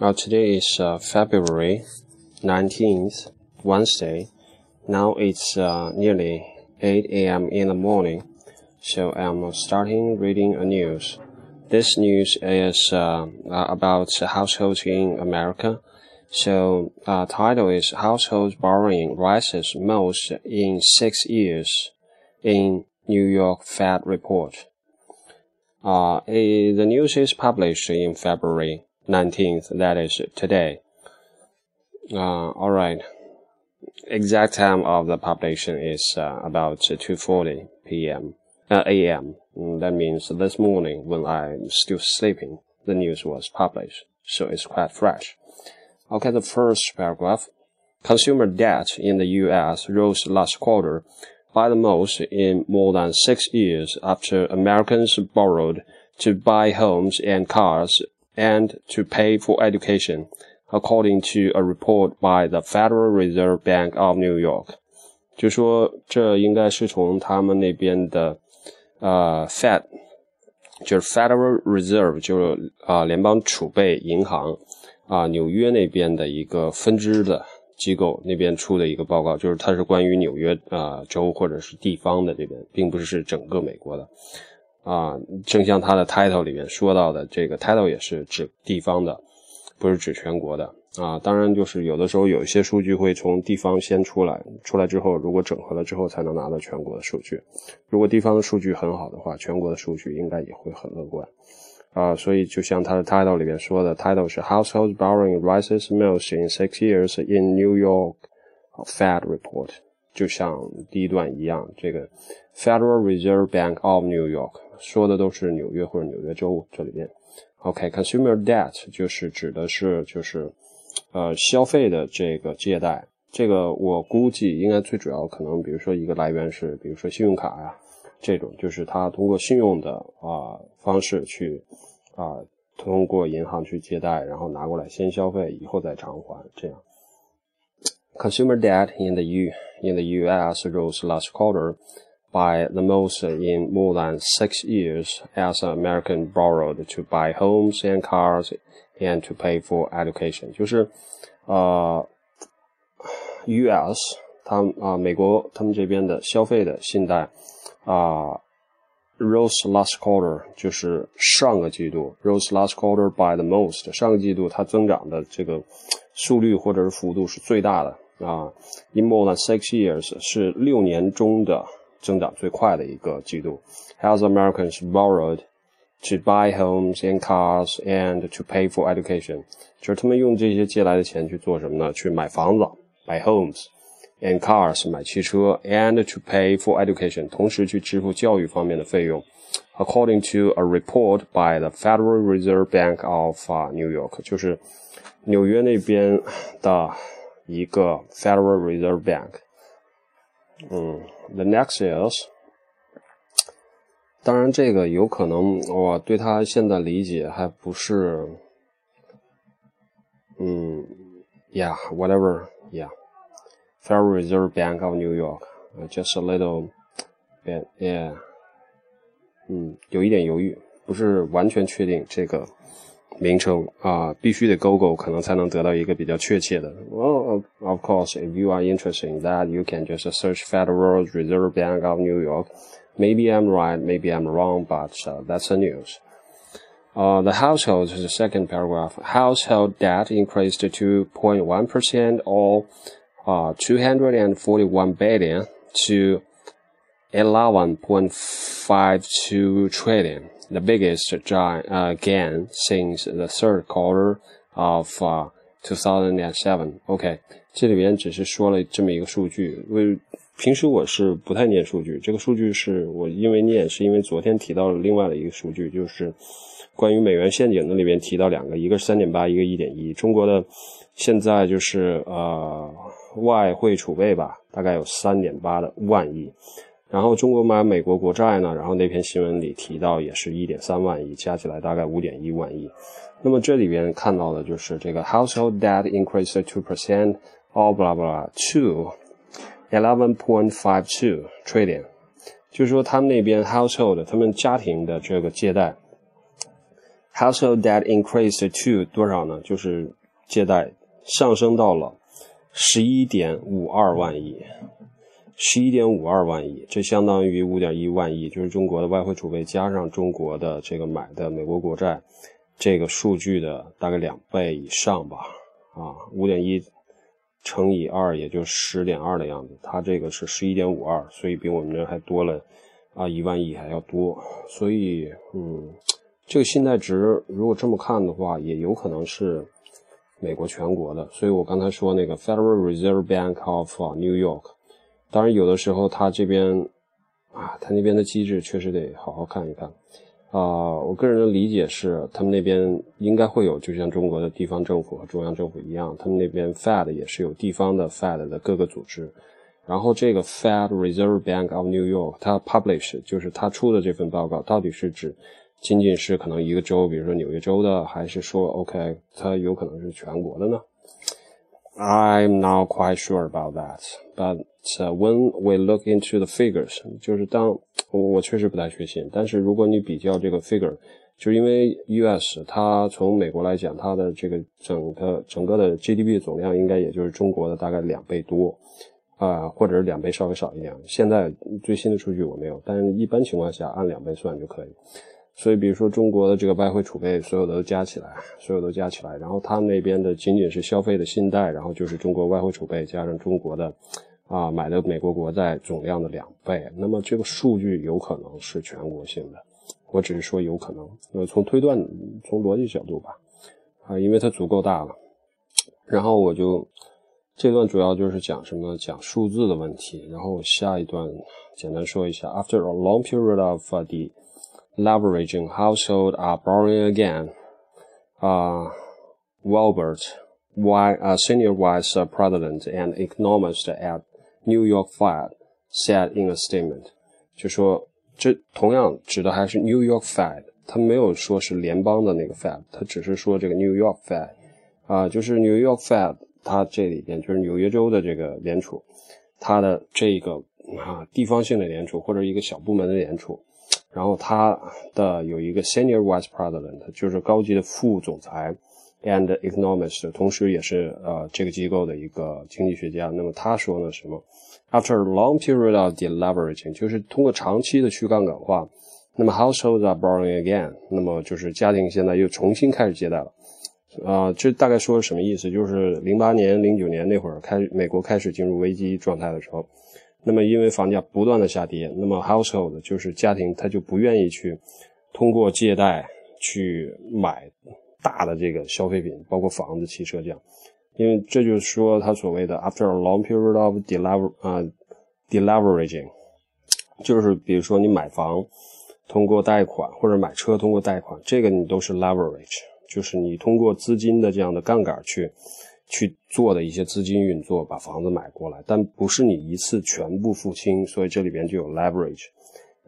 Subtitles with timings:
[0.00, 1.84] Well, today is uh, February
[2.44, 3.32] 19th,
[3.64, 4.28] Wednesday.
[4.86, 7.48] Now it's uh, nearly 8 a.m.
[7.48, 8.22] in the morning,
[8.80, 11.18] so I'm starting reading a news.
[11.70, 15.80] This news is uh, about households in America.
[16.30, 21.90] So, uh, title is Household Borrowing Rises Most in Six Years
[22.44, 24.64] in New York Fed Report.
[25.84, 30.80] Uh, a, the news is published in February 19th, that is today.
[32.12, 33.00] Uh, alright.
[34.06, 38.34] Exact time of the publication is uh, about 2.40 p.m.
[38.70, 39.36] Uh, a.m.
[39.56, 44.04] Mm, that means this morning when I'm still sleeping, the news was published.
[44.24, 45.36] So it's quite fresh.
[46.10, 47.48] Okay, the first paragraph.
[48.02, 49.88] Consumer debt in the U.S.
[49.88, 51.04] rose last quarter
[51.52, 55.82] by the most in more than six years after Americans borrowed
[56.18, 58.02] to buy homes and cars
[58.38, 60.28] and to pay for education,
[60.70, 64.76] according to a report by the Federal Reserve Bank of New York.
[65.36, 68.38] 就说这应该是从他们那边的
[69.00, 69.82] 呃 Fed，
[70.84, 74.56] 就是 Federal Reserve，就是啊、呃、联邦储备银行
[75.06, 77.44] 啊、纽约那边的一个分支的
[77.76, 84.08] 机构那边出的一个报告，就是它是关于纽约啊、州或者是地方的这边，并不是整个美国的。
[84.88, 89.20] 啊，正像它的 title 里面说到的，这个 title 也是指地方的，
[89.78, 90.64] 不是指全国的
[90.96, 91.18] 啊。
[91.18, 97.38] 当然，就是有的时候有一些数据会从地方先出来，出来之后如果整合了之后才能拿到全国的数据。
[97.90, 101.28] 如果地方的数据很好的话，全国的数据应该也会很乐观
[101.92, 102.16] 啊。
[102.16, 108.16] 所以就像它的 title 里面说的，title 是 Household borrowing rises most in six years in New York
[108.86, 109.68] Fed report，
[110.14, 112.08] 就像第一段一样，这个
[112.54, 114.60] Federal Reserve Bank of New York。
[114.80, 117.08] 说的都是纽约或者纽约州这里边。
[117.58, 120.48] OK，consumer、debt 就是指的是就是
[121.10, 123.04] 呃消费的这个借贷。
[123.32, 127.76] 这个我估计应该最主要可能，比如说一个来源是，比如说信用卡呀、
[128.20, 131.60] 这种，就是他通过信用的啊、方式去
[132.14, 132.38] 啊、
[132.76, 136.80] 通过银行去借贷，然后拿过来先消费，以后再偿还这样。
[138.19, 139.51] Consumer debt in the U
[139.81, 140.65] in the U.S.
[140.65, 141.75] rose last quarter.
[142.33, 148.01] by the most in more than six years as American borrowed to buy homes and
[148.01, 148.51] cars
[148.99, 150.89] and to pay for education，就是
[151.45, 152.07] 呃，
[153.45, 153.99] U.S.
[154.43, 157.29] 他们啊、呃、美国他们这边的消费的信贷
[157.85, 158.41] 啊、呃、
[159.19, 165.61] rose last quarter 就是上个季度 rose last quarter by the most 上个季度它增长的这个
[166.15, 168.51] 速率或者是幅度是最大的 啊，
[168.93, 171.65] in more than six years 是六年中的。
[172.03, 173.61] 增长最快的一个季度，
[174.01, 175.37] as Americans borrowed
[176.01, 179.41] to buy homes and cars and to pay for education，
[179.79, 181.93] 就是他们用这些借来的钱去做什么呢？
[181.93, 182.67] 去买房子，
[183.07, 183.67] 买 homes
[184.19, 189.23] and cars，买汽车，and to pay for education，同时去支付教育方面的费用。
[189.77, 194.59] According to a report by the Federal Reserve Bank of、uh, New York，就是
[195.23, 196.21] 纽约那边
[196.61, 196.89] 的
[197.47, 199.41] 一个 Federal Reserve Bank。
[200.69, 201.01] 嗯，
[201.33, 202.13] the next is，
[204.23, 208.29] 当然这个有可能我对他现在理解还不是，
[210.37, 210.87] 嗯，
[211.51, 216.69] yeah，whatever，yeah，Federal Reserve Bank of New York，just a little
[217.43, 218.15] bit，yeah，
[219.49, 222.47] 嗯，有一点犹豫，不是完全确定这个。
[223.19, 226.73] 名称啊，必须得勾勾，可能才能得到一个比较确切的。
[226.91, 231.83] Well, of course, if you are interested in that, you can just search Federal Reserve Bank
[231.83, 232.47] of New York.
[232.97, 235.99] Maybe I'm right, maybe I'm wrong, but uh, that's the news.
[236.95, 242.65] Uh, the household, the second paragraph, household debt increased to 2.1% or
[243.25, 245.47] uh, 241 billion
[245.87, 246.21] to
[247.13, 254.18] 11.52 trillion The biggest giant, uh, gain since the third quarter
[254.54, 255.28] of uh,
[255.62, 256.72] 2007.
[256.86, 257.18] OK，
[257.52, 259.64] 这里边只是说了这么一个数据。
[259.68, 259.98] 为
[260.36, 266.14] 平时我是不太念数据，这个数据是我因为念，是因为昨天提到了另外的一个数据，就是
[266.76, 269.92] 关于美元陷阱的里边提到两个，一个是三点八，一个一点一。
[269.92, 270.44] 中国的
[270.94, 272.72] 现在就是呃
[273.16, 276.32] 外汇储备吧，大概有三点八的万亿。
[276.90, 282.70] 然后中国买美国国债呢，然后那篇新闻里提到也是一点三万亿，加起来大概五点一万亿。
[283.20, 287.16] 那么这里边看到的就是这个 household debt increased two percent
[287.52, 288.90] or blah blah to
[289.70, 291.84] eleven point five two trillion，
[292.50, 295.74] 就是说他们那边 household 他们家庭的这个借贷
[297.14, 299.40] household debt increased to 多少呢？
[299.42, 299.92] 就是
[300.26, 300.70] 借贷
[301.02, 301.96] 上升到了
[302.52, 304.36] 十一点五二万亿，
[305.40, 312.02] 十一点五二万亿，这相当于五点一万亿，就是中国的外汇储备加上中国的这个买的美国国债，
[312.58, 315.18] 这个数据的大概两倍以上吧。
[315.74, 316.60] 啊，五点一
[317.44, 319.56] 乘以二，也就十点二的样子。
[319.62, 322.44] 它这个是十一点五二，所以比我们这还多了
[322.94, 324.20] 啊一万亿还要多。
[324.48, 325.72] 所以，嗯，
[326.26, 329.46] 这个信贷值如果这么看的话，也有可能是。
[330.20, 334.42] 美国全国的，所以我刚才说那个 Federal Reserve Bank of New York，
[335.10, 336.60] 当然有的时候他这边
[337.32, 339.68] 啊，他那边的机制确实得好好看一看
[340.30, 340.78] 啊。
[340.78, 349.10] 我个人的理解是，他们那边应该会有，就像中国的地方政府和中央政府一样，他们那边 Fed 也是有地方的 Fed 的各个组织。
[349.66, 355.14] 然后这个 Fed Reserve Bank of New York，它 publish 就是它出的这份报告，到底是指。
[355.60, 360.60] 仅仅是可能一个州，比如说纽约州的，还是说 OK，它有可能是全国的呢
[361.78, 363.80] ？I'm not quite sure about that.
[364.16, 364.44] But
[364.76, 367.58] when we look into the figures，就是当
[367.92, 369.08] 我确实不太确信。
[369.12, 370.76] 但是如果你比较这个 figure，
[371.16, 378.56] 就因为 US 它从美国来讲，它的这个整个整个的 GDP 总量应该也就是中国的大概两倍多
[379.16, 380.74] 啊，或者是两倍稍微少一点。
[380.84, 381.32] 现在
[381.62, 384.68] 最新的数据我没有，但是一般情况下按两倍算就可以。
[385.40, 393.72] 所以，比如说中国的这个外汇储备，所有的都加起来，所有都加起来，然后他那边的仅仅是消费的信贷，然后就是中国外汇储备加上中国的，
[394.26, 396.68] 啊买的美国国债总量的两倍。
[396.76, 399.38] 那么这个数据有可能是全国性的，
[399.92, 400.84] 我只是说有可能。
[401.12, 401.78] 呃，从推断、
[402.24, 403.16] 从逻辑角度吧，
[403.86, 404.92] 啊，因为它足够大了。
[405.84, 406.66] 然后我就
[407.36, 408.76] 这段主要就是讲什么？
[408.76, 410.08] 讲数字的问题。
[410.10, 411.08] 然后下一段
[411.56, 414.10] 简单说一下，After a long period of the
[414.77, 417.31] leveraging household are borrowing again.
[418.21, 418.69] Uh,
[419.43, 420.01] Wilbert,
[420.57, 424.03] uh, senior vice president and economist at
[424.45, 425.31] New York Fed,
[425.69, 426.85] said in a statement，
[427.35, 427.87] 就说
[428.17, 434.29] 这同样指的还是 New York Fed，他没有说是联邦的那个 Fed，他只是说这个 New York Fed，
[434.87, 438.81] 啊，就是 New York Fed，它这里边就是纽约州的这个联储，
[439.39, 440.35] 它的这个
[440.79, 443.37] 啊地方性的联储或者一个小部门的联储。
[443.92, 444.58] 然后他
[444.94, 448.54] 的有一个 senior vice president，就是高级的副总裁
[449.02, 453.10] ，and economist，同时也是呃这个机构的一个经济学家。
[453.14, 454.22] 那么他说呢什么
[454.70, 458.68] ？After a long period of deleveraging，就是通过长期的去杠杆化，
[459.16, 463.32] 那么 households are borrowing again，那么就是家庭现在又重新开始借贷了。
[464.04, 465.50] 啊，这大概说什么意思？
[465.50, 469.66] 就是零八年、零九年那会儿开美国开始进入危机状态的时候。
[470.24, 474.58] 那么，因为房价不断的下跌，那么 household 就是家庭，他就不愿意去
[475.12, 476.06] 通过借贷
[476.40, 477.50] 去买
[478.02, 480.38] 大的这个消费品，包括房子、汽车这样，
[480.96, 484.62] 因为这就是说他所谓的 after a long period of delever 啊
[485.30, 486.08] deleveraging，
[487.04, 488.44] 就是比如说你买房
[489.06, 495.30] 通过贷款或者买车通过贷款，这个你都是 leverage，就是你通过资金的这样的杠杆去。
[495.88, 502.24] 去做的一些资金运作，把房子买过来，但不是你一次全部付清，所以这里边就有 leverage。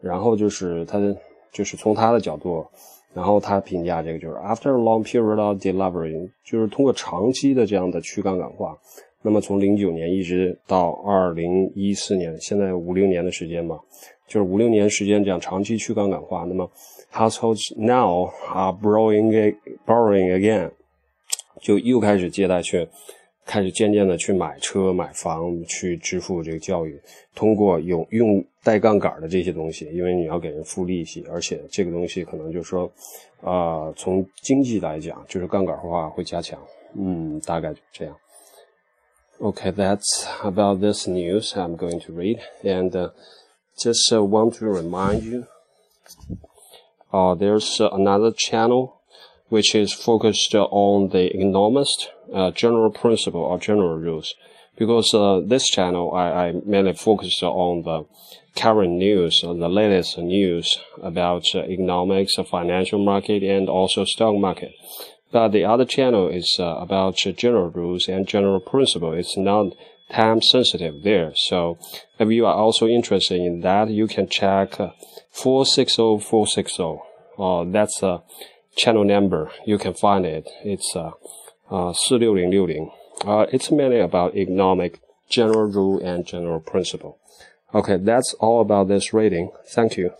[0.01, 1.15] 然后就是他的，
[1.51, 2.65] 就是从他的角度，
[3.13, 8.77] 然后他评价这个就是 after a long period of delevering，就是通过长期的这样的去杠杆化。
[9.23, 13.79] 那么从零九年一直到二零一四年，现在五六年的时间嘛，
[14.27, 16.43] 就是五六年时间这样长期去杠杆化。
[16.45, 16.67] 那么
[17.11, 20.71] households now are borrowing borrowing again。
[21.60, 22.88] 就又开始借贷去，
[23.44, 27.00] 开始渐渐的去买车买房，去支付这个教育。
[27.34, 32.90] 通过有用带杠杆的这些东西，因为你要给人付利息，而且这个东西可能就是说，
[33.40, 36.58] 啊，从经济来讲，就是杠杆化会加强。
[36.94, 38.16] 嗯，大概就这样。
[39.38, 43.10] Okay, that's about this news I'm going to read, and uh,
[43.76, 45.44] just uh, want to remind you,
[47.12, 48.94] uh, there's another channel
[49.51, 54.33] which is focused on the economist, uh, general principle or general rules.
[54.77, 58.05] Because uh, this channel, I, I mainly focus on the
[58.55, 64.71] current news, uh, the latest news about uh, economics, financial market, and also stock market.
[65.33, 69.11] But the other channel is uh, about general rules and general principle.
[69.11, 69.73] It's not
[70.09, 71.33] time sensitive there.
[71.35, 71.77] So
[72.17, 74.77] if you are also interested in that, you can check
[75.31, 77.01] 460460.
[77.37, 78.23] Uh, that's a
[78.75, 80.49] channel number, you can find it.
[80.63, 81.11] It's uh,
[81.69, 82.91] uh, 46060.
[83.25, 84.99] Uh, it's mainly about economic
[85.29, 87.17] general rule and general principle.
[87.73, 89.51] Okay, that's all about this reading.
[89.67, 90.11] Thank you.